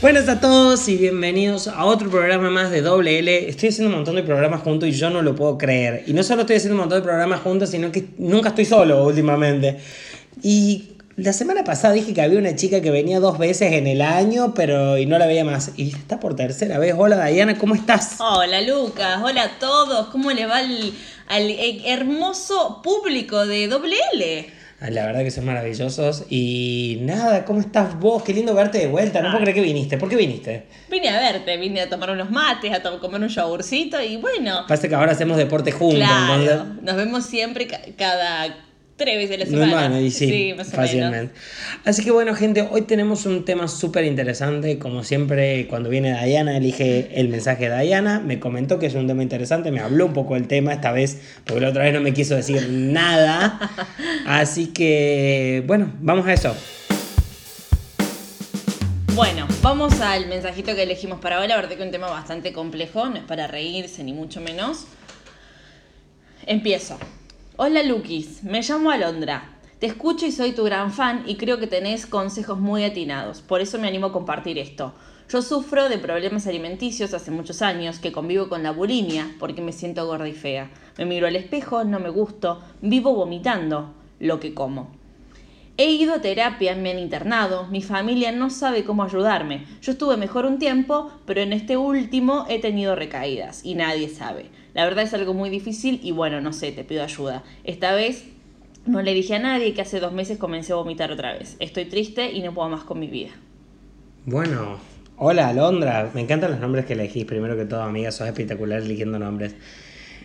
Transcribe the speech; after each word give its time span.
Buenas 0.00 0.28
a 0.28 0.38
todos 0.38 0.86
y 0.88 0.96
bienvenidos 0.96 1.66
a 1.66 1.84
otro 1.84 2.08
programa 2.08 2.50
más 2.50 2.70
de 2.70 2.82
Doble 2.82 3.18
L. 3.18 3.48
Estoy 3.48 3.70
haciendo 3.70 3.88
un 3.88 3.96
montón 3.96 4.14
de 4.14 4.22
programas 4.22 4.62
juntos 4.62 4.88
y 4.88 4.92
yo 4.92 5.10
no 5.10 5.22
lo 5.22 5.34
puedo 5.34 5.58
creer. 5.58 6.04
Y 6.06 6.12
no 6.12 6.22
solo 6.22 6.42
estoy 6.42 6.54
haciendo 6.54 6.76
un 6.76 6.82
montón 6.82 7.00
de 7.00 7.04
programas 7.04 7.40
juntos, 7.40 7.70
sino 7.70 7.90
que 7.90 8.06
nunca 8.16 8.50
estoy 8.50 8.64
solo 8.64 9.04
últimamente. 9.04 9.80
Y 10.40 10.90
la 11.16 11.32
semana 11.32 11.64
pasada 11.64 11.94
dije 11.94 12.14
que 12.14 12.22
había 12.22 12.38
una 12.38 12.54
chica 12.54 12.80
que 12.80 12.92
venía 12.92 13.18
dos 13.18 13.38
veces 13.38 13.72
en 13.72 13.88
el 13.88 14.00
año, 14.00 14.54
pero 14.54 14.98
y 14.98 15.06
no 15.06 15.18
la 15.18 15.26
veía 15.26 15.44
más. 15.44 15.72
Y 15.76 15.88
está 15.88 16.20
por 16.20 16.36
tercera 16.36 16.78
vez. 16.78 16.94
Hola 16.96 17.26
Diana, 17.26 17.58
¿cómo 17.58 17.74
estás? 17.74 18.20
Hola 18.20 18.60
Lucas, 18.60 19.20
hola 19.20 19.42
a 19.42 19.58
todos. 19.58 20.10
¿Cómo 20.10 20.30
le 20.30 20.46
va 20.46 20.58
al, 20.58 20.92
al 21.26 21.50
hermoso 21.84 22.82
público 22.84 23.46
de 23.46 23.66
Doble 23.66 23.96
L? 24.12 24.57
La 24.80 25.06
verdad 25.06 25.22
que 25.22 25.30
son 25.30 25.44
maravillosos. 25.44 26.24
Y 26.30 26.98
nada, 27.02 27.44
¿cómo 27.44 27.60
estás 27.60 27.98
vos? 27.98 28.22
Qué 28.22 28.32
lindo 28.32 28.54
verte 28.54 28.78
de 28.78 28.86
vuelta. 28.86 29.20
No 29.20 29.30
puedo 29.30 29.42
creer 29.42 29.56
que 29.56 29.62
viniste. 29.62 29.98
¿Por 29.98 30.08
qué 30.08 30.16
viniste? 30.16 30.66
Vine 30.88 31.08
a 31.08 31.18
verte, 31.18 31.56
vine 31.56 31.80
a 31.80 31.88
tomar 31.88 32.10
unos 32.10 32.30
mates, 32.30 32.72
a 32.72 32.80
comer 33.00 33.20
un 33.20 33.28
yogurcito 33.28 34.00
y 34.00 34.16
bueno. 34.16 34.64
Parece 34.68 34.88
que 34.88 34.94
ahora 34.94 35.12
hacemos 35.12 35.36
deporte 35.36 35.72
juntos. 35.72 35.98
Claro, 35.98 36.64
nos 36.80 36.96
vemos 36.96 37.26
siempre 37.26 37.66
cada 37.96 38.67
tres 38.98 39.16
veces 39.16 39.36
a 39.36 39.38
la 39.38 39.66
semana. 39.66 40.00
y 40.00 40.10
sí, 40.10 40.54
fácilmente. 40.70 41.32
Así 41.84 42.04
que 42.04 42.10
bueno, 42.10 42.34
gente, 42.34 42.68
hoy 42.68 42.82
tenemos 42.82 43.24
un 43.24 43.44
tema 43.44 43.68
súper 43.68 44.04
interesante. 44.04 44.78
Como 44.78 45.04
siempre, 45.04 45.66
cuando 45.68 45.88
viene 45.88 46.22
Diana, 46.26 46.56
elige 46.56 47.08
el 47.18 47.28
mensaje 47.28 47.70
de 47.70 47.82
Diana. 47.84 48.20
Me 48.20 48.40
comentó 48.40 48.78
que 48.78 48.86
es 48.86 48.94
un 48.94 49.06
tema 49.06 49.22
interesante, 49.22 49.70
me 49.70 49.80
habló 49.80 50.06
un 50.06 50.12
poco 50.12 50.34
del 50.34 50.48
tema 50.48 50.74
esta 50.74 50.92
vez, 50.92 51.20
porque 51.44 51.60
la 51.62 51.68
otra 51.70 51.84
vez 51.84 51.94
no 51.94 52.00
me 52.00 52.12
quiso 52.12 52.34
decir 52.34 52.68
nada. 52.70 53.58
Así 54.26 54.66
que, 54.66 55.62
bueno, 55.66 55.92
vamos 56.00 56.26
a 56.26 56.32
eso. 56.32 56.54
Bueno, 59.14 59.46
vamos 59.62 60.00
al 60.00 60.26
mensajito 60.26 60.74
que 60.74 60.82
elegimos 60.82 61.20
para 61.20 61.40
hoy. 61.40 61.48
La 61.48 61.56
verdad 61.56 61.70
que 61.70 61.76
es 61.76 61.86
un 61.86 61.92
tema 61.92 62.10
bastante 62.10 62.52
complejo, 62.52 63.08
no 63.08 63.16
es 63.16 63.24
para 63.24 63.46
reírse 63.46 64.02
ni 64.02 64.12
mucho 64.12 64.40
menos. 64.40 64.86
Empiezo. 66.46 66.98
Hola 67.60 67.82
Lukis, 67.82 68.44
me 68.44 68.62
llamo 68.62 68.92
Alondra. 68.92 69.58
Te 69.80 69.86
escucho 69.86 70.24
y 70.24 70.30
soy 70.30 70.52
tu 70.52 70.62
gran 70.62 70.92
fan 70.92 71.24
y 71.26 71.34
creo 71.34 71.58
que 71.58 71.66
tenés 71.66 72.06
consejos 72.06 72.60
muy 72.60 72.84
atinados, 72.84 73.40
por 73.40 73.60
eso 73.60 73.80
me 73.80 73.88
animo 73.88 74.06
a 74.06 74.12
compartir 74.12 74.58
esto. 74.58 74.94
Yo 75.28 75.42
sufro 75.42 75.88
de 75.88 75.98
problemas 75.98 76.46
alimenticios 76.46 77.14
hace 77.14 77.32
muchos 77.32 77.60
años 77.60 77.98
que 77.98 78.12
convivo 78.12 78.48
con 78.48 78.62
la 78.62 78.70
bulimia 78.70 79.34
porque 79.40 79.60
me 79.60 79.72
siento 79.72 80.06
gorda 80.06 80.28
y 80.28 80.34
fea. 80.34 80.70
Me 80.98 81.04
miro 81.04 81.26
al 81.26 81.34
espejo, 81.34 81.82
no 81.82 81.98
me 81.98 82.10
gusto, 82.10 82.62
vivo 82.80 83.12
vomitando 83.12 83.92
lo 84.20 84.38
que 84.38 84.54
como. 84.54 84.92
He 85.80 85.90
ido 85.90 86.14
a 86.14 86.20
terapia, 86.20 86.76
me 86.76 86.92
han 86.92 87.00
internado, 87.00 87.66
mi 87.66 87.82
familia 87.82 88.30
no 88.30 88.50
sabe 88.50 88.84
cómo 88.84 89.02
ayudarme. 89.02 89.66
Yo 89.82 89.92
estuve 89.92 90.16
mejor 90.16 90.46
un 90.46 90.60
tiempo, 90.60 91.10
pero 91.26 91.40
en 91.40 91.52
este 91.52 91.76
último 91.76 92.46
he 92.48 92.60
tenido 92.60 92.94
recaídas 92.94 93.64
y 93.64 93.74
nadie 93.74 94.08
sabe. 94.08 94.50
La 94.78 94.84
verdad 94.84 95.02
es 95.02 95.12
algo 95.12 95.34
muy 95.34 95.50
difícil 95.50 95.98
y 96.04 96.12
bueno, 96.12 96.40
no 96.40 96.52
sé, 96.52 96.70
te 96.70 96.84
pido 96.84 97.02
ayuda. 97.02 97.42
Esta 97.64 97.96
vez 97.96 98.26
no 98.86 99.02
le 99.02 99.12
dije 99.12 99.34
a 99.34 99.40
nadie 99.40 99.74
que 99.74 99.80
hace 99.80 99.98
dos 99.98 100.12
meses 100.12 100.38
comencé 100.38 100.72
a 100.72 100.76
vomitar 100.76 101.10
otra 101.10 101.32
vez. 101.32 101.56
Estoy 101.58 101.86
triste 101.86 102.30
y 102.30 102.42
no 102.42 102.54
puedo 102.54 102.68
más 102.68 102.84
con 102.84 103.00
mi 103.00 103.08
vida. 103.08 103.30
Bueno, 104.24 104.78
hola 105.16 105.48
Alondra. 105.48 106.12
Me 106.14 106.20
encantan 106.20 106.52
los 106.52 106.60
nombres 106.60 106.86
que 106.86 106.92
elegís. 106.92 107.24
Primero 107.24 107.56
que 107.56 107.64
todo, 107.64 107.82
amiga, 107.82 108.12
sos 108.12 108.28
espectacular 108.28 108.80
eligiendo 108.80 109.18
nombres. 109.18 109.56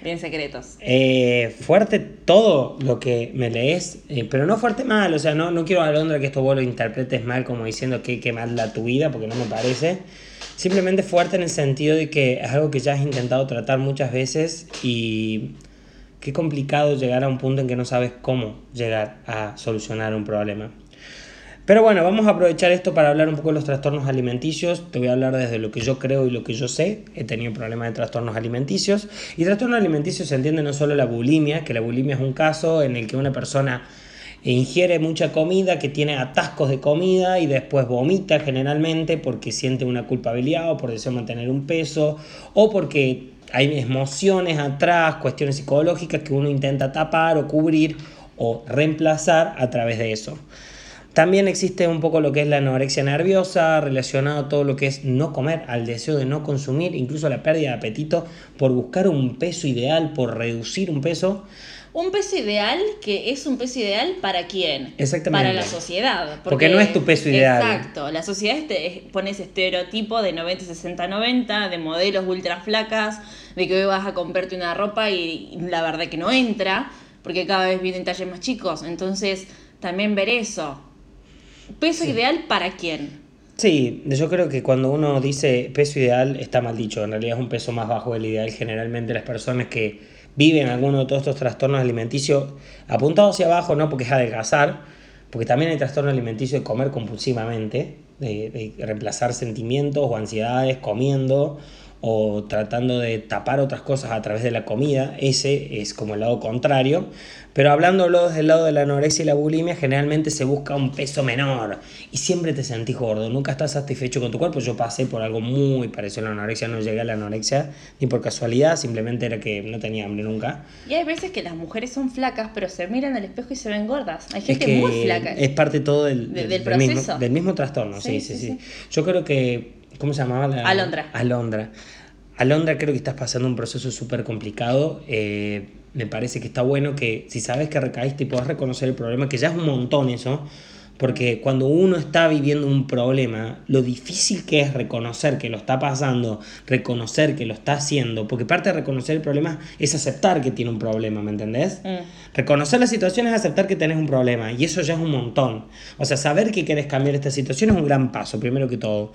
Bien 0.04 0.20
secretos. 0.20 0.78
Eh, 0.82 1.56
fuerte 1.62 2.00
todo 2.00 2.78
lo 2.84 3.00
que 3.00 3.32
me 3.34 3.50
lees, 3.50 4.00
eh, 4.10 4.28
pero 4.30 4.46
no 4.46 4.58
fuerte 4.58 4.84
mal. 4.84 5.14
O 5.14 5.20
sea, 5.20 5.34
no, 5.34 5.52
no 5.52 5.64
quiero, 5.64 5.82
Alondra, 5.82 6.20
que 6.20 6.26
esto 6.26 6.42
vos 6.42 6.56
lo 6.56 6.62
interpretes 6.62 7.24
mal 7.24 7.46
como 7.46 7.64
diciendo 7.64 8.04
que, 8.04 8.20
que 8.20 8.34
mal 8.34 8.56
la 8.56 8.74
tu 8.74 8.84
vida, 8.84 9.12
porque 9.12 9.28
no 9.28 9.36
me 9.36 9.46
parece. 9.46 10.00
Simplemente 10.58 11.04
fuerte 11.04 11.38
en 11.38 11.44
el 11.44 11.50
sentido 11.50 11.96
de 11.96 12.10
que 12.10 12.42
es 12.42 12.52
algo 12.52 12.70
que 12.70 12.80
ya 12.80 12.94
has 12.94 13.02
intentado 13.02 13.48
tratar 13.48 13.80
muchas 13.80 14.12
veces 14.12 14.68
y 14.84 15.52
qué 16.20 16.34
complicado 16.34 16.96
llegar 16.96 17.24
a 17.24 17.28
un 17.28 17.38
punto 17.38 17.62
en 17.62 17.68
que 17.68 17.76
no 17.76 17.86
sabes 17.86 18.12
cómo 18.22 18.60
llegar 18.74 19.18
a 19.26 19.58
solucionar 19.58 20.14
un 20.14 20.26
problema. 20.26 20.72
Pero 21.66 21.82
bueno, 21.82 22.04
vamos 22.04 22.28
a 22.28 22.32
aprovechar 22.32 22.74
esto 22.74 22.94
para 22.94 23.10
hablar 23.10 23.30
un 23.30 23.38
poco 23.38 23.48
de 23.48 23.54
los 23.54 23.64
trastornos 23.64 24.06
alimenticios. 24.06 24.92
Te 24.92 25.00
voy 25.00 25.08
a 25.08 25.14
hablar 25.14 25.34
desde 25.38 25.60
lo 25.60 25.72
que 25.72 25.80
yo 25.80 25.98
creo 25.98 26.28
y 26.28 26.30
lo 26.30 26.44
que 26.44 26.56
yo 26.56 26.68
sé. 26.68 27.06
He 27.16 27.24
tenido 27.24 27.54
problemas 27.54 27.88
de 27.88 27.94
trastornos 27.94 28.36
alimenticios. 28.36 29.08
Y 29.38 29.46
trastornos 29.46 29.80
alimenticios 29.80 30.28
se 30.28 30.36
entiende 30.36 30.62
no 30.62 30.74
solo 30.74 30.94
la 30.94 31.06
bulimia, 31.06 31.64
que 31.64 31.74
la 31.74 31.80
bulimia 31.80 32.16
es 32.16 32.22
un 32.22 32.34
caso 32.34 32.84
en 32.84 32.98
el 32.98 33.08
que 33.08 33.16
una 33.16 33.32
persona 33.32 33.84
ingiere 34.44 35.00
mucha 35.00 35.32
comida, 35.32 35.80
que 35.80 35.88
tiene 35.88 36.18
atascos 36.18 36.68
de 36.70 36.82
comida 36.82 37.40
y 37.40 37.46
después 37.46 37.88
vomita 37.88 38.42
generalmente 38.42 39.18
porque 39.18 39.54
siente 39.54 39.86
una 39.86 40.06
culpabilidad 40.06 40.70
o 40.70 40.76
por 40.76 40.92
deseo 40.92 41.14
mantener 41.14 41.50
un 41.50 41.66
peso 41.66 42.18
o 42.54 42.70
porque 42.70 43.30
hay 43.54 43.80
emociones 43.80 44.60
atrás, 44.60 45.16
cuestiones 45.16 45.56
psicológicas 45.56 46.24
que 46.24 46.34
uno 46.34 46.50
intenta 46.50 46.92
tapar 46.92 47.38
o 47.38 47.48
cubrir 47.48 47.96
o 48.36 48.66
reemplazar 48.68 49.56
a 49.58 49.70
través 49.70 49.98
de 49.98 50.12
eso. 50.12 50.38
También 51.14 51.48
existe 51.48 51.88
un 51.88 52.00
poco 52.00 52.22
lo 52.22 52.32
que 52.32 52.42
es 52.42 52.48
la 52.48 52.58
anorexia 52.58 53.04
nerviosa, 53.04 53.80
relacionado 53.82 54.40
a 54.40 54.50
todo 54.50 54.64
lo 54.64 54.76
que 54.76 54.88
es 54.88 55.04
no 55.04 55.32
comer, 55.32 55.64
al 55.68 55.86
deseo 55.86 56.16
de 56.18 56.26
no 56.26 56.42
consumir, 56.42 56.96
incluso 56.96 57.30
la 57.30 57.44
pérdida 57.44 57.70
de 57.70 57.76
apetito 57.76 58.26
por 58.58 58.72
buscar 58.72 59.08
un 59.08 59.38
peso 59.38 59.68
ideal, 59.68 60.14
por 60.14 60.36
reducir 60.36 60.90
un 60.90 61.02
peso. 61.02 61.46
Un 61.94 62.10
peso 62.10 62.36
ideal 62.36 62.80
que 63.04 63.30
es 63.30 63.46
un 63.46 63.60
peso 63.60 63.78
ideal 63.78 64.16
para 64.22 64.48
quién? 64.48 64.96
Exactamente. 64.98 65.44
Para 65.44 65.54
la 65.54 65.62
sociedad. 65.62 66.40
Porque, 66.44 66.68
no 66.68 66.80
es 66.80 66.92
tu 66.92 67.04
peso 67.04 67.30
ideal. 67.30 67.62
Exacto. 67.62 68.10
La 68.10 68.24
sociedad 68.24 68.58
este, 68.58 69.04
pone 69.12 69.30
ese 69.30 69.44
estereotipo 69.44 70.24
de 70.24 70.34
90, 70.34 70.66
60, 70.66 71.08
90, 71.08 71.70
de 71.70 71.78
modelos 71.78 72.26
ultra 72.28 72.62
flacas, 72.62 73.20
de 73.56 73.68
que 73.68 73.82
hoy 73.82 73.86
vas 73.86 74.08
a 74.08 74.16
comprarte 74.16 74.56
una 74.56 74.74
ropa 74.74 75.12
y 75.12 75.56
la 75.60 75.84
verdad 75.84 76.08
que 76.08 76.18
no 76.18 76.32
entra, 76.32 76.92
porque 77.22 77.46
cada 77.46 77.68
vez 77.68 77.80
vienen 77.80 78.04
talles 78.04 78.28
más 78.28 78.40
chicos. 78.40 78.82
Entonces, 78.82 79.46
también 79.80 80.16
ver 80.16 80.30
eso. 80.30 80.82
¿Peso 81.80 82.06
ideal 82.06 82.46
para 82.48 82.76
quién? 82.76 83.22
Sí, 83.58 84.04
yo 84.08 84.30
creo 84.30 84.50
que 84.50 84.64
cuando 84.64 84.92
uno 84.92 85.22
dice 85.22 85.72
peso 85.74 86.00
ideal 86.00 86.38
está 86.40 86.62
mal 86.62 86.76
dicho. 86.76 87.04
En 87.04 87.12
realidad 87.12 87.38
es 87.38 87.42
un 87.42 87.50
peso 87.50 87.72
más 87.72 87.88
bajo 87.88 88.14
del 88.14 88.26
ideal. 88.26 88.50
Generalmente 88.50 89.14
las 89.14 89.24
personas 89.24 89.68
que 89.68 90.02
viven 90.36 90.68
alguno 90.70 91.00
de 91.00 91.06
todos 91.06 91.22
estos 91.22 91.36
trastornos 91.36 91.80
alimenticios 91.80 92.54
apuntados 92.88 93.36
hacia 93.36 93.46
abajo, 93.46 93.76
no 93.76 93.90
porque 93.90 94.06
es 94.06 94.12
adelgazar, 94.12 94.82
porque 95.30 95.46
también 95.46 95.72
hay 95.72 95.78
trastorno 95.78 96.10
alimenticio 96.10 96.60
de 96.60 96.64
comer 96.64 96.90
compulsivamente, 96.90 97.98
de, 98.20 98.74
de 98.76 98.86
reemplazar 98.86 99.34
sentimientos 99.34 100.04
o 100.08 100.18
ansiedades 100.18 100.78
comiendo 100.78 101.60
o 102.06 102.44
tratando 102.44 103.00
de 103.00 103.18
tapar 103.18 103.62
otras 103.62 103.82
cosas 103.82 104.12
a 104.12 104.22
través 104.22 104.44
de 104.44 104.52
la 104.52 104.66
comida, 104.66 105.16
ese 105.22 105.80
es 105.80 105.94
como 105.94 106.16
el 106.16 106.20
lado 106.20 106.42
contrario. 106.42 107.08
Pero 107.54 107.72
hablándolo 107.72 108.28
desde 108.28 108.42
el 108.42 108.48
lado 108.48 108.66
de 108.66 108.74
la 108.74 108.82
anorexia 108.82 109.24
y 109.24 109.26
la 109.26 109.36
bulimia, 109.36 109.74
generalmente 109.78 110.30
se 110.30 110.44
busca 110.44 110.76
un 110.76 110.92
peso 110.92 111.24
menor 111.24 111.80
y 112.12 112.18
siempre 112.18 112.52
te 112.52 112.64
sentís 112.64 112.98
gordo, 112.98 113.30
nunca 113.30 113.54
estás 113.54 113.72
satisfecho 113.72 114.20
con 114.20 114.32
tu 114.32 114.38
cuerpo. 114.38 114.60
Yo 114.60 114.76
pasé 114.76 115.06
por 115.06 115.22
algo 115.22 115.40
muy 115.40 115.88
parecido 115.88 116.26
a 116.26 116.30
la 116.32 116.36
anorexia, 116.36 116.68
no 116.68 116.82
llegué 116.82 117.00
a 117.00 117.06
la 117.06 117.14
anorexia 117.14 117.72
ni 118.02 118.08
por 118.08 118.20
casualidad, 118.20 118.76
simplemente 118.76 119.26
era 119.26 119.40
que 119.40 119.62
no 119.62 119.80
tenía 119.80 120.04
hambre 120.04 120.24
nunca. 120.24 120.66
Y 120.90 120.96
hay 120.96 121.06
veces 121.06 121.32
que 121.32 121.42
las 121.42 121.56
mujeres 121.56 121.94
son 121.94 122.12
flacas, 122.12 122.50
pero 122.54 122.68
se 122.68 122.86
miran 122.88 123.16
al 123.16 123.24
espejo 123.24 123.54
y 123.54 123.56
se 123.56 123.70
ven 123.70 123.88
gordas. 123.88 124.28
Hay 124.34 124.42
gente 124.42 124.68
muy 124.76 125.04
flaca. 125.04 125.32
Es 125.36 125.52
parte 125.52 125.80
todo 125.80 126.04
del, 126.04 126.34
del, 126.34 126.64
proceso. 126.64 126.96
Mismo, 126.96 127.18
del 127.18 127.32
mismo 127.32 127.56
trastorno, 127.56 128.02
sí 128.02 128.20
sí, 128.20 128.36
sí, 128.38 128.60
Yo 128.92 129.06
creo 129.06 129.24
que 129.24 129.83
¿Cómo 129.98 130.14
se 130.14 130.22
llamaba? 130.22 130.48
La... 130.48 130.68
Alondra. 130.68 131.10
Alondra. 131.14 131.72
Alondra, 132.38 132.78
creo 132.78 132.92
que 132.92 132.98
estás 132.98 133.14
pasando 133.14 133.48
un 133.48 133.56
proceso 133.56 133.92
súper 133.92 134.24
complicado. 134.24 135.02
Eh, 135.08 135.70
me 135.94 136.08
parece 136.08 136.40
que 136.40 136.48
está 136.48 136.62
bueno 136.62 136.96
que 136.96 137.28
si 137.30 137.40
sabes 137.40 137.70
que 137.70 137.80
recaíste 137.80 138.24
y 138.24 138.28
puedas 138.28 138.48
reconocer 138.48 138.90
el 138.90 138.96
problema, 138.96 139.30
que 139.30 139.38
ya 139.38 139.50
es 139.50 139.56
un 139.56 139.66
montón 139.66 140.10
eso, 140.10 140.48
porque 140.98 141.42
cuando 141.42 141.68
uno 141.68 141.98
está 141.98 142.28
viviendo 142.28 142.68
un 142.68 142.88
problema, 142.88 143.60
lo 143.68 143.82
difícil 143.82 144.46
que 144.46 144.62
es 144.62 144.74
reconocer 144.74 145.38
que 145.38 145.50
lo 145.50 145.58
está 145.58 145.80
pasando, 145.80 146.40
reconocer 146.68 147.36
que 147.36 147.46
lo 147.46 147.54
está 147.54 147.74
haciendo, 147.74 148.28
porque 148.28 148.46
parte 148.46 148.70
de 148.70 148.76
reconocer 148.76 149.16
el 149.16 149.22
problema 149.22 149.60
es 149.80 149.96
aceptar 149.96 150.42
que 150.42 150.52
tiene 150.52 150.72
un 150.72 150.80
problema, 150.80 151.22
¿me 151.22 151.32
entendés? 151.32 151.82
Mm. 151.84 152.36
Reconocer 152.36 152.80
la 152.80 152.88
situación 152.88 153.28
es 153.28 153.34
aceptar 153.34 153.68
que 153.68 153.76
tenés 153.76 153.98
un 153.98 154.08
problema, 154.08 154.52
y 154.52 154.66
eso 154.66 154.82
ya 154.82 154.94
es 154.94 155.00
un 155.00 155.12
montón. 155.12 155.66
O 155.98 156.06
sea, 156.06 156.18
saber 156.18 156.52
que 156.52 156.66
querés 156.66 156.86
cambiar 156.86 157.16
esta 157.16 157.32
situación 157.32 157.72
es 157.72 157.76
un 157.76 157.86
gran 157.86 158.12
paso, 158.12 158.40
primero 158.40 158.68
que 158.68 158.78
todo. 158.78 159.12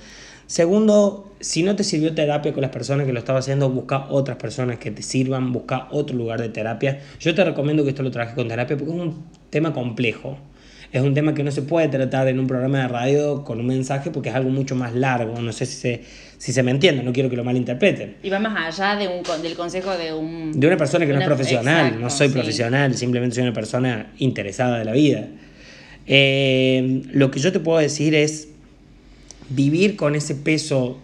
Segundo, 0.48 1.30
si 1.40 1.62
no 1.62 1.76
te 1.76 1.84
sirvió 1.84 2.14
terapia 2.14 2.54
con 2.54 2.62
las 2.62 2.70
personas 2.70 3.06
que 3.06 3.12
lo 3.12 3.18
estaban 3.18 3.40
haciendo, 3.40 3.68
busca 3.68 4.06
otras 4.08 4.38
personas 4.38 4.78
que 4.78 4.90
te 4.90 5.02
sirvan, 5.02 5.52
busca 5.52 5.88
otro 5.90 6.16
lugar 6.16 6.40
de 6.40 6.48
terapia. 6.48 7.00
Yo 7.20 7.34
te 7.34 7.44
recomiendo 7.44 7.84
que 7.84 7.90
esto 7.90 8.02
lo 8.02 8.10
trabajes 8.10 8.34
con 8.34 8.48
terapia 8.48 8.74
porque 8.78 8.94
es 8.94 8.98
un 8.98 9.24
tema 9.50 9.74
complejo. 9.74 10.38
Es 10.90 11.02
un 11.02 11.12
tema 11.12 11.34
que 11.34 11.42
no 11.42 11.50
se 11.50 11.62
puede 11.62 11.88
tratar 11.88 12.28
en 12.28 12.38
un 12.38 12.46
programa 12.46 12.78
de 12.78 12.88
radio 12.88 13.44
con 13.44 13.60
un 13.60 13.66
mensaje 13.66 14.10
porque 14.10 14.30
es 14.30 14.34
algo 14.34 14.48
mucho 14.48 14.74
más 14.74 14.94
largo. 14.94 15.38
No 15.40 15.52
sé 15.52 15.66
si 15.66 15.76
se, 15.76 16.02
si 16.38 16.52
se 16.52 16.62
me 16.62 16.70
entiende, 16.70 17.02
no 17.02 17.12
quiero 17.12 17.28
que 17.28 17.36
lo 17.36 17.44
malinterpreten. 17.44 18.16
Y 18.22 18.30
va 18.30 18.38
más 18.38 18.80
allá 18.80 18.96
de 18.96 19.06
un, 19.06 19.22
del 19.42 19.54
consejo 19.54 19.90
de 19.96 20.14
un... 20.14 20.58
De 20.58 20.66
una 20.66 20.78
persona 20.78 21.04
que 21.06 21.12
no 21.12 21.20
es 21.20 21.26
profesional, 21.26 22.00
no 22.00 22.08
soy 22.08 22.30
profesional, 22.30 22.94
simplemente 22.94 23.34
soy 23.34 23.44
una 23.44 23.52
persona 23.52 24.12
interesada 24.16 24.78
de 24.78 24.84
la 24.86 24.92
vida. 24.92 25.26
Eh, 26.06 27.02
lo 27.12 27.30
que 27.30 27.38
yo 27.38 27.52
te 27.52 27.60
puedo 27.60 27.78
decir 27.78 28.14
es 28.14 28.48
vivir 29.50 29.94
con 29.96 30.14
ese 30.14 30.34
peso, 30.34 30.98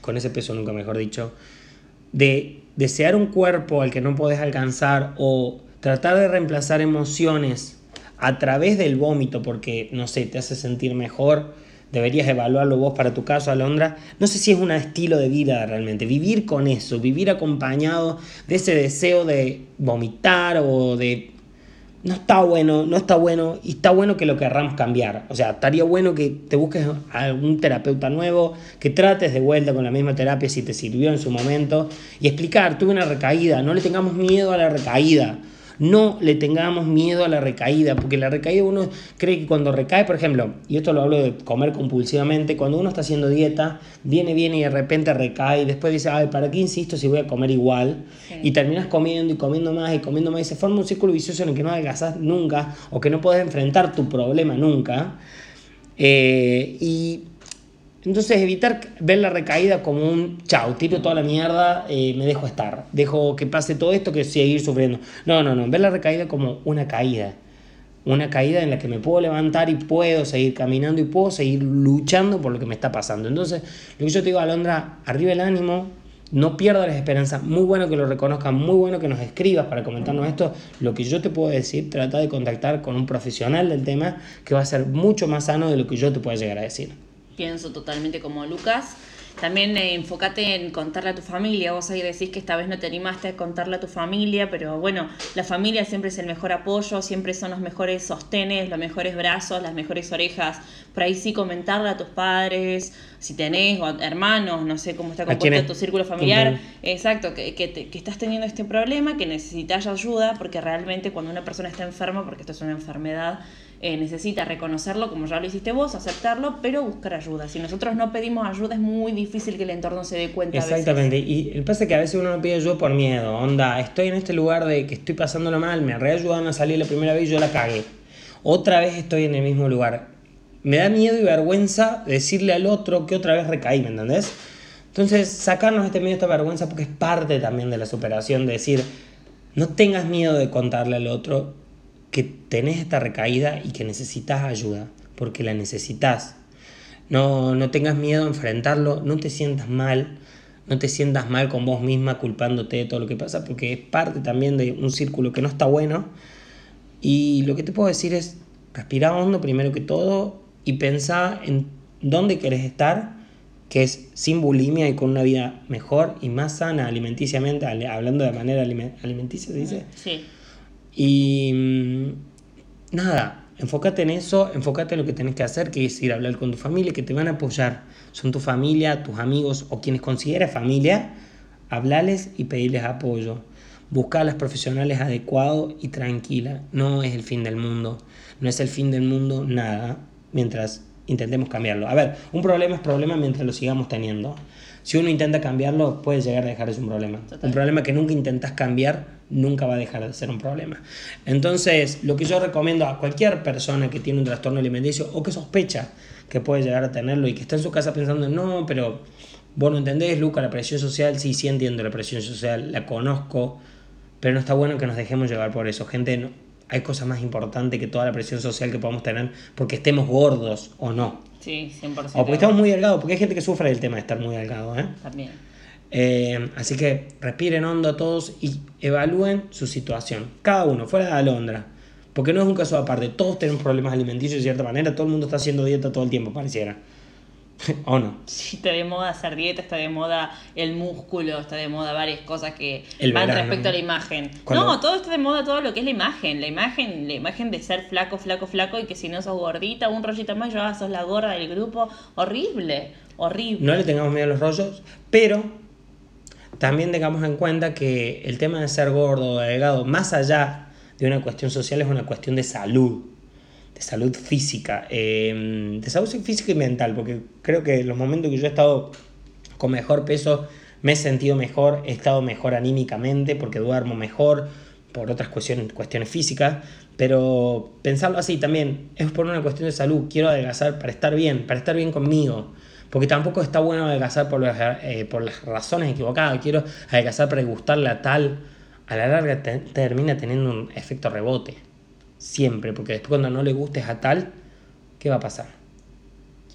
con 0.00 0.16
ese 0.16 0.30
peso 0.30 0.54
nunca 0.54 0.72
mejor 0.72 0.96
dicho, 0.96 1.34
de 2.12 2.62
desear 2.76 3.16
un 3.16 3.26
cuerpo 3.26 3.82
al 3.82 3.90
que 3.90 4.00
no 4.00 4.14
podés 4.14 4.40
alcanzar 4.40 5.12
o 5.18 5.60
tratar 5.80 6.16
de 6.16 6.28
reemplazar 6.28 6.80
emociones 6.80 7.78
a 8.24 8.38
través 8.38 8.78
del 8.78 8.96
vómito 8.96 9.42
porque, 9.42 9.90
no 9.92 10.06
sé, 10.06 10.24
te 10.24 10.38
hace 10.38 10.56
sentir 10.56 10.94
mejor, 10.94 11.52
deberías 11.92 12.26
evaluarlo 12.26 12.78
vos 12.78 12.94
para 12.96 13.12
tu 13.12 13.22
caso, 13.22 13.50
Alondra. 13.50 13.98
No 14.18 14.26
sé 14.26 14.38
si 14.38 14.50
es 14.50 14.58
un 14.58 14.70
estilo 14.70 15.18
de 15.18 15.28
vida 15.28 15.66
realmente, 15.66 16.06
vivir 16.06 16.46
con 16.46 16.66
eso, 16.66 16.98
vivir 17.00 17.28
acompañado 17.28 18.18
de 18.48 18.54
ese 18.54 18.74
deseo 18.74 19.26
de 19.26 19.66
vomitar 19.76 20.56
o 20.56 20.96
de 20.96 21.32
no 22.02 22.14
está 22.14 22.42
bueno, 22.42 22.86
no 22.86 22.96
está 22.96 23.16
bueno, 23.16 23.58
y 23.62 23.72
está 23.72 23.90
bueno 23.90 24.16
que 24.16 24.24
lo 24.24 24.38
querramos 24.38 24.74
cambiar. 24.74 25.26
O 25.28 25.34
sea, 25.34 25.50
estaría 25.50 25.84
bueno 25.84 26.14
que 26.14 26.30
te 26.30 26.56
busques 26.56 26.86
algún 27.12 27.60
terapeuta 27.60 28.08
nuevo, 28.08 28.54
que 28.78 28.88
trates 28.88 29.34
de 29.34 29.40
vuelta 29.40 29.74
con 29.74 29.84
la 29.84 29.90
misma 29.90 30.14
terapia 30.14 30.48
si 30.48 30.62
te 30.62 30.72
sirvió 30.72 31.10
en 31.10 31.18
su 31.18 31.30
momento, 31.30 31.90
y 32.20 32.28
explicar, 32.28 32.78
tuve 32.78 32.92
una 32.92 33.04
recaída, 33.04 33.62
no 33.62 33.74
le 33.74 33.82
tengamos 33.82 34.14
miedo 34.14 34.52
a 34.52 34.56
la 34.56 34.70
recaída 34.70 35.38
no 35.78 36.18
le 36.20 36.34
tengamos 36.34 36.86
miedo 36.86 37.24
a 37.24 37.28
la 37.28 37.40
recaída, 37.40 37.96
porque 37.96 38.16
la 38.16 38.30
recaída 38.30 38.64
uno 38.64 38.88
cree 39.16 39.40
que 39.40 39.46
cuando 39.46 39.72
recae, 39.72 40.04
por 40.04 40.16
ejemplo, 40.16 40.54
y 40.68 40.76
esto 40.76 40.92
lo 40.92 41.02
hablo 41.02 41.18
de 41.18 41.36
comer 41.38 41.72
compulsivamente, 41.72 42.56
cuando 42.56 42.78
uno 42.78 42.88
está 42.88 43.00
haciendo 43.00 43.28
dieta, 43.28 43.80
viene, 44.04 44.34
viene 44.34 44.58
y 44.58 44.60
de 44.60 44.70
repente 44.70 45.12
recae 45.12 45.62
y 45.62 45.64
después 45.64 45.92
dice, 45.92 46.10
ay, 46.10 46.28
¿para 46.28 46.50
qué 46.50 46.58
insisto 46.58 46.96
si 46.96 47.08
voy 47.08 47.18
a 47.18 47.26
comer 47.26 47.50
igual? 47.50 48.04
Y 48.42 48.52
terminas 48.52 48.86
comiendo 48.86 49.32
y 49.34 49.36
comiendo 49.36 49.72
más 49.72 49.94
y 49.94 49.98
comiendo 49.98 50.30
más 50.30 50.42
y 50.42 50.44
se 50.44 50.56
forma 50.56 50.76
un 50.76 50.86
círculo 50.86 51.12
vicioso 51.12 51.42
en 51.42 51.50
el 51.50 51.54
que 51.54 51.62
no 51.62 51.70
adelgazas 51.70 52.16
nunca 52.16 52.74
o 52.90 53.00
que 53.00 53.10
no 53.10 53.20
puedes 53.20 53.42
enfrentar 53.42 53.94
tu 53.94 54.08
problema 54.08 54.54
nunca. 54.54 55.18
Eh, 55.96 56.76
y 56.80 57.24
entonces 58.04 58.36
evitar 58.42 58.80
ver 59.00 59.18
la 59.18 59.30
recaída 59.30 59.82
como 59.82 60.06
un 60.06 60.38
chau, 60.42 60.74
tiro 60.74 61.00
toda 61.00 61.14
la 61.14 61.22
mierda, 61.22 61.86
eh, 61.88 62.14
me 62.18 62.26
dejo 62.26 62.46
estar, 62.46 62.84
dejo 62.92 63.34
que 63.34 63.46
pase 63.46 63.76
todo 63.76 63.94
esto 63.94 64.12
que 64.12 64.24
seguir 64.24 64.60
sufriendo. 64.60 64.98
No, 65.24 65.42
no, 65.42 65.54
no, 65.54 65.68
ver 65.68 65.80
la 65.80 65.88
recaída 65.88 66.28
como 66.28 66.60
una 66.64 66.86
caída. 66.86 67.32
Una 68.04 68.28
caída 68.28 68.62
en 68.62 68.68
la 68.68 68.78
que 68.78 68.86
me 68.88 68.98
puedo 68.98 69.22
levantar 69.22 69.70
y 69.70 69.76
puedo 69.76 70.26
seguir 70.26 70.52
caminando 70.52 71.00
y 71.00 71.04
puedo 71.04 71.30
seguir 71.30 71.62
luchando 71.62 72.42
por 72.42 72.52
lo 72.52 72.58
que 72.58 72.66
me 72.66 72.74
está 72.74 72.92
pasando. 72.92 73.28
Entonces, 73.28 73.62
lo 73.98 74.04
que 74.04 74.12
yo 74.12 74.20
te 74.20 74.26
digo, 74.26 74.40
Alondra, 74.40 74.98
arriba 75.06 75.32
el 75.32 75.40
ánimo, 75.40 75.86
no 76.30 76.58
pierdas 76.58 76.86
las 76.86 76.96
esperanzas. 76.96 77.42
Muy 77.42 77.62
bueno 77.62 77.88
que 77.88 77.96
lo 77.96 78.04
reconozcan, 78.04 78.54
muy 78.54 78.74
bueno 78.74 78.98
que 78.98 79.08
nos 79.08 79.20
escribas 79.20 79.68
para 79.68 79.82
comentarnos 79.82 80.26
esto. 80.26 80.52
Lo 80.80 80.92
que 80.92 81.04
yo 81.04 81.22
te 81.22 81.30
puedo 81.30 81.48
decir, 81.48 81.88
trata 81.88 82.18
de 82.18 82.28
contactar 82.28 82.82
con 82.82 82.96
un 82.96 83.06
profesional 83.06 83.70
del 83.70 83.82
tema 83.82 84.18
que 84.44 84.52
va 84.52 84.60
a 84.60 84.66
ser 84.66 84.84
mucho 84.84 85.26
más 85.26 85.46
sano 85.46 85.70
de 85.70 85.78
lo 85.78 85.86
que 85.86 85.96
yo 85.96 86.12
te 86.12 86.20
pueda 86.20 86.36
llegar 86.36 86.58
a 86.58 86.62
decir 86.62 87.03
pienso 87.36 87.72
totalmente 87.72 88.20
como 88.20 88.46
Lucas. 88.46 88.96
También 89.40 89.76
eh, 89.76 89.94
enfócate 89.94 90.54
en 90.54 90.70
contarle 90.70 91.10
a 91.10 91.14
tu 91.14 91.22
familia. 91.22 91.72
Vos 91.72 91.90
ahí 91.90 92.02
decís 92.02 92.30
que 92.30 92.38
esta 92.38 92.56
vez 92.56 92.68
no 92.68 92.78
te 92.78 92.86
animaste 92.86 93.28
a 93.28 93.36
contarle 93.36 93.76
a 93.76 93.80
tu 93.80 93.88
familia, 93.88 94.48
pero 94.48 94.78
bueno, 94.78 95.08
la 95.34 95.42
familia 95.42 95.84
siempre 95.84 96.08
es 96.08 96.18
el 96.18 96.26
mejor 96.26 96.52
apoyo, 96.52 97.02
siempre 97.02 97.34
son 97.34 97.50
los 97.50 97.58
mejores 97.58 98.06
sostenes, 98.06 98.68
los 98.68 98.78
mejores 98.78 99.16
brazos, 99.16 99.60
las 99.60 99.74
mejores 99.74 100.12
orejas. 100.12 100.60
Por 100.94 101.02
ahí 101.02 101.14
sí 101.16 101.32
comentarle 101.32 101.88
a 101.88 101.96
tus 101.96 102.06
padres, 102.06 102.92
si 103.18 103.34
tenés 103.34 103.80
hermanos, 104.00 104.62
no 104.62 104.78
sé 104.78 104.94
cómo 104.94 105.10
está 105.10 105.26
compuesto 105.26 105.72
tu 105.72 105.74
círculo 105.74 106.04
familiar. 106.04 106.60
Exacto, 106.82 107.34
que, 107.34 107.54
que, 107.54 107.72
que, 107.72 107.98
estás 107.98 108.18
teniendo 108.18 108.46
este 108.46 108.64
problema, 108.64 109.16
que 109.16 109.26
necesitas 109.26 109.86
ayuda, 109.88 110.34
porque 110.38 110.60
realmente 110.60 111.10
cuando 111.10 111.32
una 111.32 111.44
persona 111.44 111.68
está 111.68 111.82
enferma, 111.82 112.24
porque 112.24 112.42
esto 112.42 112.52
es 112.52 112.60
una 112.60 112.72
enfermedad, 112.72 113.40
eh, 113.86 113.98
necesita 113.98 114.46
reconocerlo, 114.46 115.10
como 115.10 115.26
ya 115.26 115.38
lo 115.40 115.46
hiciste 115.46 115.70
vos, 115.72 115.94
aceptarlo, 115.94 116.60
pero 116.62 116.82
buscar 116.82 117.12
ayuda. 117.12 117.48
Si 117.48 117.58
nosotros 117.58 117.94
no 117.94 118.12
pedimos 118.12 118.48
ayuda, 118.48 118.76
es 118.76 118.80
muy 118.80 119.12
difícil 119.12 119.58
que 119.58 119.64
el 119.64 119.68
entorno 119.68 120.04
se 120.04 120.16
dé 120.16 120.30
cuenta. 120.30 120.56
Exactamente, 120.56 121.18
y 121.18 121.52
el 121.54 121.64
pasa 121.64 121.84
es 121.84 121.88
que 121.88 121.94
a 121.94 121.98
veces 121.98 122.18
uno 122.18 122.34
no 122.34 122.40
pide 122.40 122.54
ayuda 122.54 122.78
por 122.78 122.94
miedo. 122.94 123.36
Onda, 123.36 123.78
estoy 123.80 124.08
en 124.08 124.14
este 124.14 124.32
lugar 124.32 124.64
de 124.64 124.86
que 124.86 124.94
estoy 124.94 125.14
pasándolo 125.14 125.60
mal, 125.60 125.82
me 125.82 125.98
reayudan 125.98 126.46
a 126.46 126.54
salir 126.54 126.78
la 126.78 126.86
primera 126.86 127.12
vez 127.12 127.24
y 127.24 127.32
yo 127.32 127.38
la 127.38 127.52
cagué. 127.52 127.84
Otra 128.42 128.80
vez 128.80 128.96
estoy 128.96 129.24
en 129.24 129.34
el 129.34 129.42
mismo 129.42 129.68
lugar. 129.68 130.08
Me 130.62 130.78
da 130.78 130.88
miedo 130.88 131.18
y 131.18 131.22
vergüenza 131.22 132.04
decirle 132.06 132.54
al 132.54 132.64
otro 132.64 133.04
que 133.04 133.16
otra 133.16 133.34
vez 133.34 133.48
recaí, 133.48 133.82
¿me 133.82 133.88
entendés? 133.88 134.32
Entonces, 134.86 135.28
sacarnos 135.28 135.84
este 135.84 136.00
miedo, 136.00 136.14
esta 136.14 136.26
vergüenza, 136.26 136.70
porque 136.70 136.84
es 136.84 136.88
parte 136.88 137.38
también 137.38 137.68
de 137.68 137.76
la 137.76 137.84
superación, 137.84 138.46
de 138.46 138.54
decir, 138.54 138.82
no 139.54 139.68
tengas 139.68 140.06
miedo 140.06 140.32
de 140.32 140.48
contarle 140.48 140.96
al 140.96 141.06
otro 141.06 141.63
que 142.14 142.22
tenés 142.22 142.78
esta 142.78 143.00
recaída 143.00 143.60
y 143.64 143.72
que 143.72 143.82
necesitas 143.82 144.44
ayuda, 144.44 144.86
porque 145.16 145.42
la 145.42 145.52
necesitas. 145.52 146.36
No, 147.10 147.56
no 147.56 147.72
tengas 147.72 147.96
miedo 147.96 148.22
a 148.22 148.28
enfrentarlo, 148.28 149.02
no 149.04 149.16
te 149.16 149.30
sientas 149.30 149.68
mal, 149.68 150.18
no 150.68 150.78
te 150.78 150.88
sientas 150.88 151.28
mal 151.28 151.48
con 151.48 151.64
vos 151.64 151.82
misma 151.82 152.20
culpándote 152.20 152.76
de 152.76 152.84
todo 152.84 153.00
lo 153.00 153.08
que 153.08 153.16
pasa, 153.16 153.44
porque 153.44 153.72
es 153.72 153.80
parte 153.80 154.20
también 154.20 154.56
de 154.56 154.70
un 154.70 154.92
círculo 154.92 155.32
que 155.32 155.42
no 155.42 155.48
está 155.48 155.66
bueno. 155.66 156.06
Y 157.00 157.42
lo 157.46 157.56
que 157.56 157.64
te 157.64 157.72
puedo 157.72 157.88
decir 157.88 158.14
es, 158.14 158.36
respira 158.74 159.12
hondo 159.12 159.40
primero 159.40 159.72
que 159.72 159.80
todo 159.80 160.40
y 160.64 160.74
pensá 160.74 161.40
en 161.44 161.66
dónde 162.00 162.38
querés 162.38 162.64
estar, 162.64 163.16
que 163.68 163.82
es 163.82 164.10
sin 164.14 164.40
bulimia 164.40 164.88
y 164.88 164.94
con 164.94 165.10
una 165.10 165.24
vida 165.24 165.64
mejor 165.68 166.14
y 166.20 166.28
más 166.28 166.58
sana 166.58 166.86
alimenticiamente, 166.86 167.66
hablando 167.66 168.22
de 168.22 168.30
manera 168.30 168.62
alimenticia, 168.62 169.52
se 169.52 169.58
dice. 169.58 169.84
Sí. 169.96 170.26
Y 170.94 171.52
mm, 171.52 172.96
nada, 172.96 173.46
enfócate 173.58 174.02
en 174.02 174.10
eso, 174.10 174.52
enfócate 174.54 174.94
en 174.94 175.00
lo 175.00 175.06
que 175.06 175.12
tenés 175.12 175.34
que 175.34 175.42
hacer, 175.42 175.70
que 175.70 175.84
es 175.84 176.02
ir 176.02 176.12
a 176.12 176.16
hablar 176.16 176.38
con 176.38 176.50
tu 176.50 176.56
familia, 176.56 176.92
que 176.92 177.02
te 177.02 177.14
van 177.14 177.28
a 177.28 177.32
apoyar. 177.32 177.84
Son 178.12 178.32
tu 178.32 178.40
familia, 178.40 179.02
tus 179.02 179.18
amigos 179.18 179.66
o 179.70 179.80
quienes 179.80 180.00
consideres 180.00 180.52
familia, 180.52 181.14
hablales 181.70 182.30
y 182.36 182.44
pedirles 182.44 182.84
apoyo. 182.84 183.40
Busca 183.90 184.20
a 184.20 184.24
los 184.24 184.34
profesionales 184.34 185.00
adecuados 185.00 185.74
y 185.80 185.88
tranquila. 185.88 186.62
No 186.72 187.02
es 187.02 187.14
el 187.14 187.22
fin 187.22 187.44
del 187.44 187.56
mundo. 187.56 187.98
No 188.40 188.48
es 188.48 188.58
el 188.60 188.68
fin 188.68 188.90
del 188.90 189.02
mundo 189.02 189.44
nada 189.44 189.98
mientras 190.32 190.84
intentemos 191.06 191.48
cambiarlo. 191.48 191.86
A 191.86 191.94
ver, 191.94 192.16
un 192.32 192.42
problema 192.42 192.76
es 192.76 192.80
problema 192.80 193.16
mientras 193.16 193.46
lo 193.46 193.52
sigamos 193.52 193.88
teniendo. 193.88 194.34
Si 194.84 194.98
uno 194.98 195.08
intenta 195.08 195.40
cambiarlo, 195.40 196.02
puede 196.02 196.20
llegar 196.20 196.44
a 196.44 196.46
dejar 196.46 196.68
de 196.68 196.74
ser 196.74 196.82
un 196.82 196.90
problema. 196.90 197.20
Un 197.40 197.52
problema 197.52 197.82
que 197.82 197.94
nunca 197.94 198.12
intentas 198.12 198.52
cambiar, 198.52 199.06
nunca 199.30 199.66
va 199.66 199.74
a 199.74 199.78
dejar 199.78 200.06
de 200.06 200.12
ser 200.12 200.28
un 200.28 200.38
problema. 200.38 200.82
Entonces, 201.24 202.00
lo 202.04 202.16
que 202.16 202.26
yo 202.26 202.38
recomiendo 202.38 202.86
a 202.86 202.98
cualquier 202.98 203.42
persona 203.42 203.88
que 203.88 203.98
tiene 203.98 204.18
un 204.18 204.26
trastorno 204.26 204.60
alimenticio 204.60 205.08
o 205.14 205.22
que 205.22 205.32
sospecha 205.32 205.88
que 206.28 206.40
puede 206.40 206.62
llegar 206.62 206.84
a 206.84 206.92
tenerlo 206.92 207.26
y 207.26 207.32
que 207.32 207.40
está 207.40 207.56
en 207.56 207.62
su 207.62 207.70
casa 207.70 207.94
pensando, 207.94 208.28
no, 208.28 208.66
pero 208.66 209.00
vos 209.56 209.72
no 209.72 209.78
entendés, 209.78 210.20
Luca, 210.20 210.42
la 210.42 210.50
presión 210.50 210.78
social, 210.78 211.18
sí, 211.18 211.32
sí 211.32 211.48
entiendo 211.48 211.82
la 211.82 211.90
presión 211.90 212.20
social, 212.20 212.70
la 212.70 212.84
conozco, 212.84 213.58
pero 214.20 214.34
no 214.34 214.40
está 214.40 214.52
bueno 214.52 214.76
que 214.76 214.86
nos 214.86 214.96
dejemos 214.96 215.30
llevar 215.30 215.50
por 215.50 215.66
eso. 215.66 215.86
Gente, 215.86 216.18
no, 216.18 216.28
hay 216.68 216.82
cosas 216.82 217.08
más 217.08 217.22
importantes 217.22 217.80
que 217.80 217.86
toda 217.86 218.04
la 218.04 218.12
presión 218.12 218.38
social 218.38 218.70
que 218.70 218.78
podamos 218.78 219.02
tener 219.02 219.30
porque 219.54 219.76
estemos 219.76 220.06
gordos 220.06 220.72
o 220.76 220.92
no. 220.92 221.22
Sí, 221.44 221.70
100%. 221.82 222.10
O 222.14 222.18
porque 222.20 222.32
estamos 222.32 222.56
muy 222.56 222.70
delgados, 222.70 223.00
porque 223.00 223.12
hay 223.12 223.18
gente 223.18 223.34
que 223.34 223.42
sufre 223.42 223.68
del 223.68 223.78
tema 223.78 223.96
de 223.96 224.00
estar 224.00 224.18
muy 224.18 224.34
delgado, 224.34 224.78
¿eh? 224.78 224.86
También. 225.02 225.30
Eh, 225.90 226.48
así 226.56 226.74
que 226.74 227.08
respiren 227.20 227.66
hondo 227.66 227.94
todos 227.96 228.32
y 228.40 228.60
evalúen 228.80 229.44
su 229.50 229.66
situación. 229.66 230.24
Cada 230.40 230.64
uno, 230.64 230.86
fuera 230.86 231.06
de 231.06 231.12
Alondra. 231.12 231.66
Porque 232.14 232.32
no 232.32 232.40
es 232.40 232.46
un 232.46 232.54
caso 232.54 232.78
aparte. 232.78 233.10
Todos 233.10 233.38
tenemos 233.38 233.62
problemas 233.62 233.92
alimenticios 233.92 234.38
de 234.38 234.42
cierta 234.42 234.62
manera. 234.62 234.94
Todo 234.94 235.06
el 235.06 235.10
mundo 235.10 235.26
está 235.26 235.36
haciendo 235.36 235.64
dieta 235.64 235.92
todo 235.92 236.04
el 236.04 236.10
tiempo, 236.10 236.32
pareciera. 236.32 236.78
¿O 237.84 237.98
no? 237.98 238.16
Sí, 238.26 238.56
está 238.56 238.70
de 238.70 238.84
moda 238.84 239.10
hacer 239.10 239.36
dieta, 239.36 239.62
está 239.62 239.76
de 239.76 239.88
moda 239.88 240.32
el 240.54 240.74
músculo, 240.74 241.38
está 241.38 241.56
de 241.56 241.68
moda 241.68 241.92
varias 241.92 242.20
cosas 242.20 242.54
que 242.54 242.84
van 243.12 243.28
respecto 243.28 243.68
a 243.68 243.72
la 243.72 243.78
imagen. 243.78 244.30
No, 244.50 244.80
todo 244.80 244.96
está 244.96 245.10
de 245.10 245.18
moda, 245.18 245.44
todo 245.44 245.60
lo 245.60 245.72
que 245.72 245.80
es 245.80 245.84
la 245.84 245.90
imagen. 245.90 246.40
La 246.40 246.46
imagen, 246.46 247.06
la 247.06 247.14
imagen 247.14 247.50
de 247.50 247.60
ser 247.62 247.82
flaco, 247.88 248.18
flaco, 248.18 248.46
flaco 248.46 248.78
y 248.78 248.84
que 248.84 248.94
si 248.94 249.08
no 249.08 249.22
sos 249.22 249.38
gordita, 249.38 249.88
un 249.88 250.02
rollito 250.02 250.36
más, 250.36 250.52
yo 250.52 250.62
ah, 250.62 250.74
sos 250.74 250.90
la 250.90 251.02
gorda 251.04 251.30
del 251.30 251.48
grupo. 251.48 251.88
Horrible, 252.14 252.92
horrible. 253.16 253.64
No 253.64 253.74
le 253.74 253.84
tengamos 253.84 254.12
miedo 254.12 254.24
a 254.24 254.28
los 254.28 254.40
rollos, 254.40 254.82
pero 255.10 255.44
también 256.58 256.92
tengamos 256.92 257.22
en 257.24 257.36
cuenta 257.36 257.74
que 257.74 258.22
el 258.24 258.38
tema 258.38 258.60
de 258.60 258.68
ser 258.68 258.90
gordo 258.90 259.34
o 259.34 259.38
delgado, 259.38 259.84
más 259.84 260.12
allá 260.12 260.68
de 260.98 261.06
una 261.06 261.22
cuestión 261.22 261.50
social, 261.50 261.80
es 261.80 261.88
una 261.88 262.04
cuestión 262.04 262.36
de 262.36 262.42
salud 262.42 263.13
de 263.74 263.82
salud 263.82 264.14
física, 264.14 264.86
em, 264.90 265.80
de 265.80 265.90
salud 265.90 266.08
física 266.08 266.52
y 266.52 266.54
mental, 266.54 266.94
porque 266.94 267.20
creo 267.42 267.62
que 267.62 267.82
los 267.84 267.96
momentos 267.96 268.30
que 268.30 268.38
yo 268.38 268.44
he 268.44 268.48
estado 268.48 268.92
con 269.58 269.70
mejor 269.70 270.04
peso 270.04 270.48
me 270.82 270.92
he 270.92 270.96
sentido 270.96 271.34
mejor, 271.34 271.82
he 271.86 271.92
estado 271.92 272.22
mejor 272.22 272.54
anímicamente 272.54 273.36
porque 273.36 273.58
duermo 273.58 273.94
mejor 273.94 274.48
por 274.92 275.10
otras 275.10 275.28
cuestiones, 275.28 275.72
cuestiones 275.72 276.08
físicas, 276.08 276.58
pero 276.96 277.72
pensarlo 277.82 278.18
así 278.18 278.36
también 278.36 278.90
es 278.94 279.10
por 279.10 279.26
una 279.26 279.42
cuestión 279.42 279.66
de 279.66 279.72
salud, 279.72 280.04
quiero 280.08 280.28
adelgazar 280.28 280.78
para 280.78 280.92
estar 280.92 281.14
bien, 281.14 281.46
para 281.46 281.58
estar 281.58 281.74
bien 281.74 281.90
conmigo, 281.90 282.52
porque 282.90 283.08
tampoco 283.08 283.42
está 283.42 283.58
bueno 283.58 283.86
adelgazar 283.86 284.28
por 284.28 284.44
eh, 284.44 285.04
por 285.10 285.24
las 285.24 285.44
razones 285.44 285.90
equivocadas, 285.90 286.38
quiero 286.40 286.62
adelgazar 286.90 287.28
para 287.28 287.42
gustarle 287.42 287.88
a 287.88 288.02
tal, 288.02 288.38
a 288.86 288.96
la 288.96 289.08
larga 289.08 289.42
termina 289.42 290.16
teniendo 290.16 290.50
un 290.50 290.70
efecto 290.76 291.10
rebote. 291.10 291.73
Siempre, 292.24 292.72
porque 292.72 292.94
después 292.94 293.10
cuando 293.10 293.28
no 293.28 293.42
le 293.42 293.52
gustes 293.52 293.86
a 293.86 294.00
tal, 294.00 294.32
¿qué 294.98 295.10
va 295.10 295.16
a 295.16 295.20
pasar? 295.20 295.44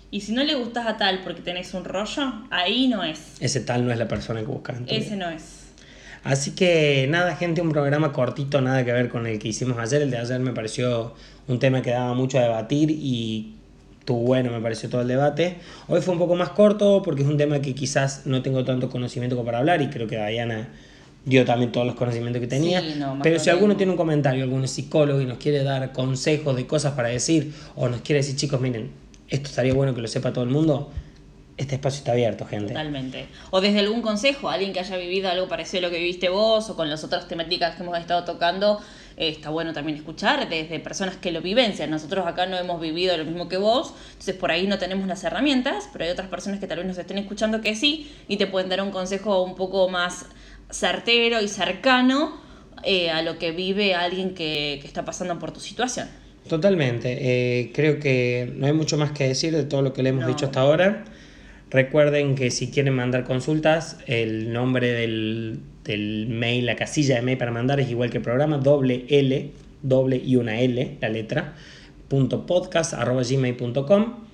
Y 0.09 0.21
si 0.21 0.31
no 0.31 0.43
le 0.43 0.55
gustas 0.55 0.87
a 0.87 0.97
tal 0.97 1.21
porque 1.23 1.43
tenés 1.43 1.75
un 1.75 1.85
rollo, 1.85 2.33
ahí 2.49 2.87
no 2.87 3.03
es. 3.03 3.35
Ese 3.39 3.59
tal 3.59 3.85
no 3.85 3.91
es 3.91 3.99
la 3.99 4.07
persona 4.07 4.39
que 4.39 4.47
buscas. 4.47 4.77
Ese 4.87 5.15
no 5.15 5.29
es. 5.29 5.67
Así 6.23 6.55
que 6.55 7.05
nada, 7.07 7.35
gente, 7.35 7.61
un 7.61 7.69
programa 7.69 8.11
cortito, 8.11 8.61
nada 8.61 8.83
que 8.83 8.91
ver 8.91 9.09
con 9.09 9.27
el 9.27 9.37
que 9.37 9.49
hicimos 9.49 9.77
ayer. 9.77 10.01
El 10.01 10.09
de 10.09 10.17
ayer 10.17 10.39
me 10.39 10.53
pareció 10.53 11.13
un 11.47 11.59
tema 11.59 11.83
que 11.83 11.91
daba 11.91 12.15
mucho 12.15 12.39
a 12.39 12.41
debatir 12.41 12.89
y 12.89 13.53
estuvo 13.99 14.21
bueno, 14.21 14.49
me 14.49 14.61
pareció 14.61 14.89
todo 14.89 15.01
el 15.01 15.07
debate. 15.07 15.57
Hoy 15.87 16.01
fue 16.01 16.13
un 16.13 16.19
poco 16.19 16.33
más 16.33 16.49
corto 16.49 17.03
porque 17.03 17.21
es 17.21 17.27
un 17.27 17.37
tema 17.37 17.61
que 17.61 17.75
quizás 17.75 18.25
no 18.25 18.41
tengo 18.41 18.65
tanto 18.65 18.89
conocimiento 18.89 19.35
como 19.35 19.45
para 19.45 19.59
hablar 19.59 19.83
y 19.83 19.89
creo 19.89 20.07
que 20.07 20.17
Diana 20.17 20.69
dio 21.29 21.45
también 21.45 21.71
todos 21.71 21.85
los 21.85 21.95
conocimientos 21.95 22.41
que 22.41 22.47
tenía. 22.47 22.81
Sí, 22.81 22.95
no, 22.97 23.15
más 23.15 23.23
Pero 23.23 23.39
si 23.39 23.49
alguno 23.49 23.77
tiene 23.77 23.91
un 23.91 23.97
comentario, 23.97 24.43
algún 24.43 24.67
psicólogo 24.67 25.21
y 25.21 25.25
nos 25.25 25.37
quiere 25.37 25.63
dar 25.63 25.93
consejos 25.93 26.55
de 26.55 26.67
cosas 26.67 26.93
para 26.93 27.09
decir 27.09 27.53
o 27.75 27.87
nos 27.87 28.01
quiere 28.01 28.21
decir, 28.21 28.35
chicos, 28.35 28.59
miren, 28.59 28.91
esto 29.29 29.49
estaría 29.49 29.73
bueno 29.73 29.93
que 29.93 30.01
lo 30.01 30.07
sepa 30.07 30.33
todo 30.33 30.43
el 30.43 30.49
mundo, 30.49 30.91
este 31.59 31.75
espacio 31.75 31.99
está 31.99 32.13
abierto, 32.13 32.45
gente. 32.45 32.69
Totalmente. 32.69 33.27
O 33.51 33.59
desde 33.59 33.79
algún 33.79 34.01
consejo, 34.01 34.49
alguien 34.49 34.71
que 34.71 34.79
haya 34.79 34.95
vivido 34.97 35.29
algo 35.29 35.47
parecido 35.47 35.85
a 35.85 35.89
lo 35.89 35.93
que 35.93 35.99
viviste 35.99 36.29
vos 36.29 36.69
o 36.69 36.75
con 36.75 36.89
las 36.89 37.03
otras 37.03 37.27
temáticas 37.27 37.75
que 37.75 37.83
hemos 37.83 37.97
estado 37.97 38.23
tocando, 38.23 38.79
eh, 39.17 39.27
está 39.27 39.49
bueno 39.49 39.73
también 39.73 39.97
escuchar 39.97 40.47
desde 40.47 40.79
personas 40.79 41.17
que 41.17 41.33
lo 41.33 41.41
vivencian. 41.41 41.89
Nosotros 41.89 42.25
acá 42.25 42.45
no 42.45 42.57
hemos 42.57 42.79
vivido 42.79 43.17
lo 43.17 43.25
mismo 43.25 43.49
que 43.49 43.57
vos, 43.57 43.93
entonces 44.11 44.35
por 44.35 44.51
ahí 44.51 44.67
no 44.67 44.77
tenemos 44.77 45.05
las 45.05 45.21
herramientas, 45.25 45.89
pero 45.91 46.05
hay 46.05 46.11
otras 46.11 46.29
personas 46.29 46.61
que 46.61 46.67
tal 46.67 46.77
vez 46.77 46.87
nos 46.87 46.97
estén 46.97 47.17
escuchando 47.17 47.59
que 47.59 47.75
sí 47.75 48.09
y 48.29 48.37
te 48.37 48.47
pueden 48.47 48.69
dar 48.69 48.81
un 48.81 48.91
consejo 48.91 49.43
un 49.43 49.55
poco 49.55 49.89
más 49.89 50.27
certero 50.69 51.41
y 51.41 51.47
cercano 51.47 52.39
eh, 52.83 53.09
a 53.09 53.21
lo 53.21 53.37
que 53.37 53.51
vive 53.51 53.93
alguien 53.95 54.33
que, 54.33 54.79
que 54.81 54.87
está 54.87 55.03
pasando 55.05 55.37
por 55.39 55.51
tu 55.51 55.59
situación. 55.59 56.07
Totalmente. 56.47 57.17
eh, 57.19 57.71
creo 57.73 57.99
que 57.99 58.51
no 58.55 58.65
hay 58.67 58.73
mucho 58.73 58.97
más 58.97 59.11
que 59.11 59.27
decir 59.27 59.55
de 59.55 59.63
todo 59.63 59.81
lo 59.81 59.93
que 59.93 60.01
le 60.03 60.09
hemos 60.09 60.23
No. 60.23 60.29
dicho 60.29 60.45
hasta 60.47 60.61
ahora. 60.61 61.05
Recuerden 61.69 62.33
que 62.35 62.49
si 62.49 62.71
quieren 62.71 62.95
mandar 62.95 63.23
consultas, 63.25 63.97
el 64.07 64.51
nombre 64.51 64.91
del, 64.91 65.59
del 65.83 66.25
mail, 66.27 66.65
la 66.65 66.75
casilla 66.75 67.15
de 67.17 67.21
mail 67.21 67.37
para 67.37 67.51
mandar 67.51 67.79
es 67.79 67.89
igual 67.89 68.09
que 68.09 68.17
el 68.17 68.23
programa, 68.23 68.57
doble 68.57 69.05
L, 69.09 69.51
doble 69.83 70.17
y 70.17 70.35
una 70.37 70.59
L, 70.59 70.97
la 70.99 71.09
letra, 71.09 71.53
punto 72.07 72.47
podcast 72.47 72.93
arroba 72.93 73.21
gmail.com. 73.21 74.28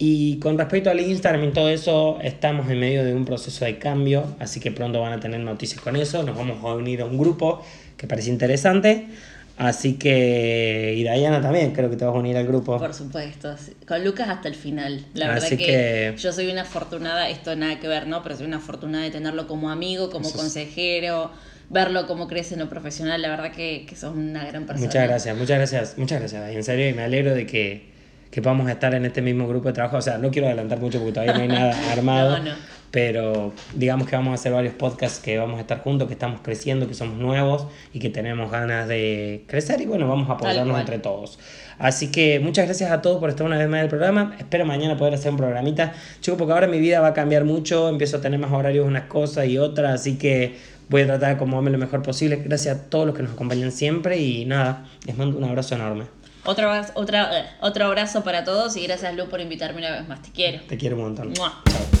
Y 0.00 0.38
con 0.38 0.56
respecto 0.56 0.90
al 0.90 1.00
Instagram 1.00 1.44
y 1.44 1.50
todo 1.52 1.68
eso, 1.68 2.18
estamos 2.22 2.70
en 2.70 2.78
medio 2.78 3.04
de 3.04 3.14
un 3.14 3.24
proceso 3.24 3.64
de 3.64 3.78
cambio, 3.78 4.36
así 4.38 4.60
que 4.60 4.70
pronto 4.70 5.00
van 5.00 5.12
a 5.12 5.20
tener 5.20 5.40
noticias 5.40 5.80
con 5.80 5.96
eso. 5.96 6.22
Nos 6.22 6.36
vamos 6.36 6.62
a 6.62 6.74
unir 6.74 7.00
a 7.02 7.04
un 7.04 7.18
grupo 7.18 7.62
que 7.96 8.06
parece 8.06 8.30
interesante. 8.30 9.08
Así 9.56 9.94
que, 9.94 10.94
y 10.96 11.02
Diana 11.02 11.40
también, 11.40 11.72
creo 11.72 11.90
que 11.90 11.96
te 11.96 12.04
vas 12.04 12.14
a 12.14 12.18
unir 12.18 12.36
al 12.36 12.46
grupo. 12.46 12.78
Por 12.78 12.94
supuesto, 12.94 13.56
con 13.88 14.04
Lucas 14.04 14.28
hasta 14.28 14.46
el 14.46 14.54
final. 14.54 15.04
La 15.14 15.34
Así 15.34 15.56
verdad 15.56 15.58
que, 15.58 15.66
que- 15.66 16.14
yo 16.16 16.32
soy 16.32 16.48
una 16.48 16.62
afortunada, 16.62 17.28
esto 17.28 17.56
nada 17.56 17.80
que 17.80 17.88
ver, 17.88 18.06
¿no? 18.06 18.22
Pero 18.22 18.36
soy 18.36 18.46
una 18.46 18.58
afortunada 18.58 19.02
de 19.02 19.10
tenerlo 19.10 19.48
como 19.48 19.68
amigo, 19.70 20.10
como 20.10 20.28
Eso 20.28 20.38
consejero, 20.38 21.32
verlo 21.70 22.06
cómo 22.06 22.28
crece 22.28 22.54
en 22.54 22.60
lo 22.60 22.68
profesional. 22.68 23.20
La 23.20 23.30
verdad 23.30 23.50
que, 23.50 23.84
que 23.88 23.96
sos 23.96 24.14
una 24.14 24.46
gran 24.46 24.64
persona. 24.64 24.86
Muchas 24.86 25.08
gracias, 25.08 25.36
muchas 25.36 25.56
gracias, 25.58 25.98
muchas 25.98 26.20
gracias. 26.20 26.54
En 26.54 26.62
serio, 26.62 26.88
y 26.88 26.92
me 26.94 27.02
alegro 27.02 27.34
de 27.34 27.44
que, 27.44 27.97
que 28.30 28.42
podamos 28.42 28.68
estar 28.70 28.94
en 28.94 29.06
este 29.06 29.22
mismo 29.22 29.48
grupo 29.48 29.68
de 29.68 29.74
trabajo. 29.74 29.96
O 29.96 30.02
sea, 30.02 30.18
no 30.18 30.30
quiero 30.30 30.48
adelantar 30.48 30.78
mucho 30.78 30.98
porque 30.98 31.12
todavía 31.12 31.34
no 31.34 31.40
hay 31.40 31.48
nada 31.48 31.76
armado. 31.92 32.38
No, 32.38 32.44
no. 32.44 32.78
Pero 32.90 33.52
digamos 33.74 34.08
que 34.08 34.16
vamos 34.16 34.32
a 34.32 34.34
hacer 34.36 34.50
varios 34.52 34.72
podcasts 34.72 35.20
que 35.20 35.36
vamos 35.36 35.58
a 35.58 35.60
estar 35.60 35.80
juntos, 35.80 36.08
que 36.08 36.14
estamos 36.14 36.40
creciendo, 36.40 36.88
que 36.88 36.94
somos 36.94 37.18
nuevos 37.18 37.66
y 37.92 37.98
que 37.98 38.08
tenemos 38.08 38.50
ganas 38.50 38.88
de 38.88 39.44
crecer 39.46 39.82
y 39.82 39.86
bueno, 39.86 40.08
vamos 40.08 40.30
a 40.30 40.34
apoyarnos 40.34 40.78
entre 40.80 40.98
todos. 40.98 41.38
Así 41.78 42.10
que 42.10 42.40
muchas 42.40 42.64
gracias 42.64 42.90
a 42.90 43.02
todos 43.02 43.20
por 43.20 43.28
estar 43.28 43.46
una 43.46 43.58
vez 43.58 43.68
más 43.68 43.78
en 43.78 43.84
el 43.84 43.90
programa. 43.90 44.34
Espero 44.38 44.64
mañana 44.64 44.96
poder 44.96 45.14
hacer 45.14 45.30
un 45.30 45.36
programita. 45.36 45.92
Chico, 46.20 46.38
porque 46.38 46.52
ahora 46.54 46.66
mi 46.66 46.78
vida 46.78 47.00
va 47.00 47.08
a 47.08 47.14
cambiar 47.14 47.44
mucho, 47.44 47.90
empiezo 47.90 48.16
a 48.16 48.20
tener 48.22 48.40
más 48.40 48.50
horarios 48.50 48.86
unas 48.86 49.04
cosas 49.04 49.46
y 49.46 49.58
otras, 49.58 50.00
así 50.00 50.16
que 50.16 50.56
voy 50.88 51.02
a 51.02 51.06
tratar 51.06 51.28
de 51.28 51.34
acomodarme 51.34 51.70
lo 51.70 51.78
mejor 51.78 52.02
posible. 52.02 52.42
Gracias 52.44 52.76
a 52.76 52.82
todos 52.88 53.06
los 53.06 53.14
que 53.14 53.22
nos 53.22 53.32
acompañan 53.32 53.70
siempre 53.70 54.18
y 54.18 54.46
nada, 54.46 54.86
les 55.06 55.16
mando 55.16 55.36
un 55.36 55.44
abrazo 55.44 55.74
enorme. 55.74 56.17
Otro, 56.48 56.72
otra, 56.94 57.40
eh, 57.40 57.44
otro 57.60 57.84
abrazo 57.84 58.24
para 58.24 58.42
todos 58.42 58.74
y 58.78 58.82
gracias 58.86 59.14
Lu 59.14 59.28
por 59.28 59.42
invitarme 59.42 59.80
una 59.80 59.90
vez 59.90 60.08
más. 60.08 60.22
Te 60.22 60.30
quiero. 60.30 60.62
Te 60.66 60.78
quiero 60.78 60.96
un 60.96 61.02
montón. 61.02 61.34
Mua. 61.36 61.62
Chao. 61.68 61.97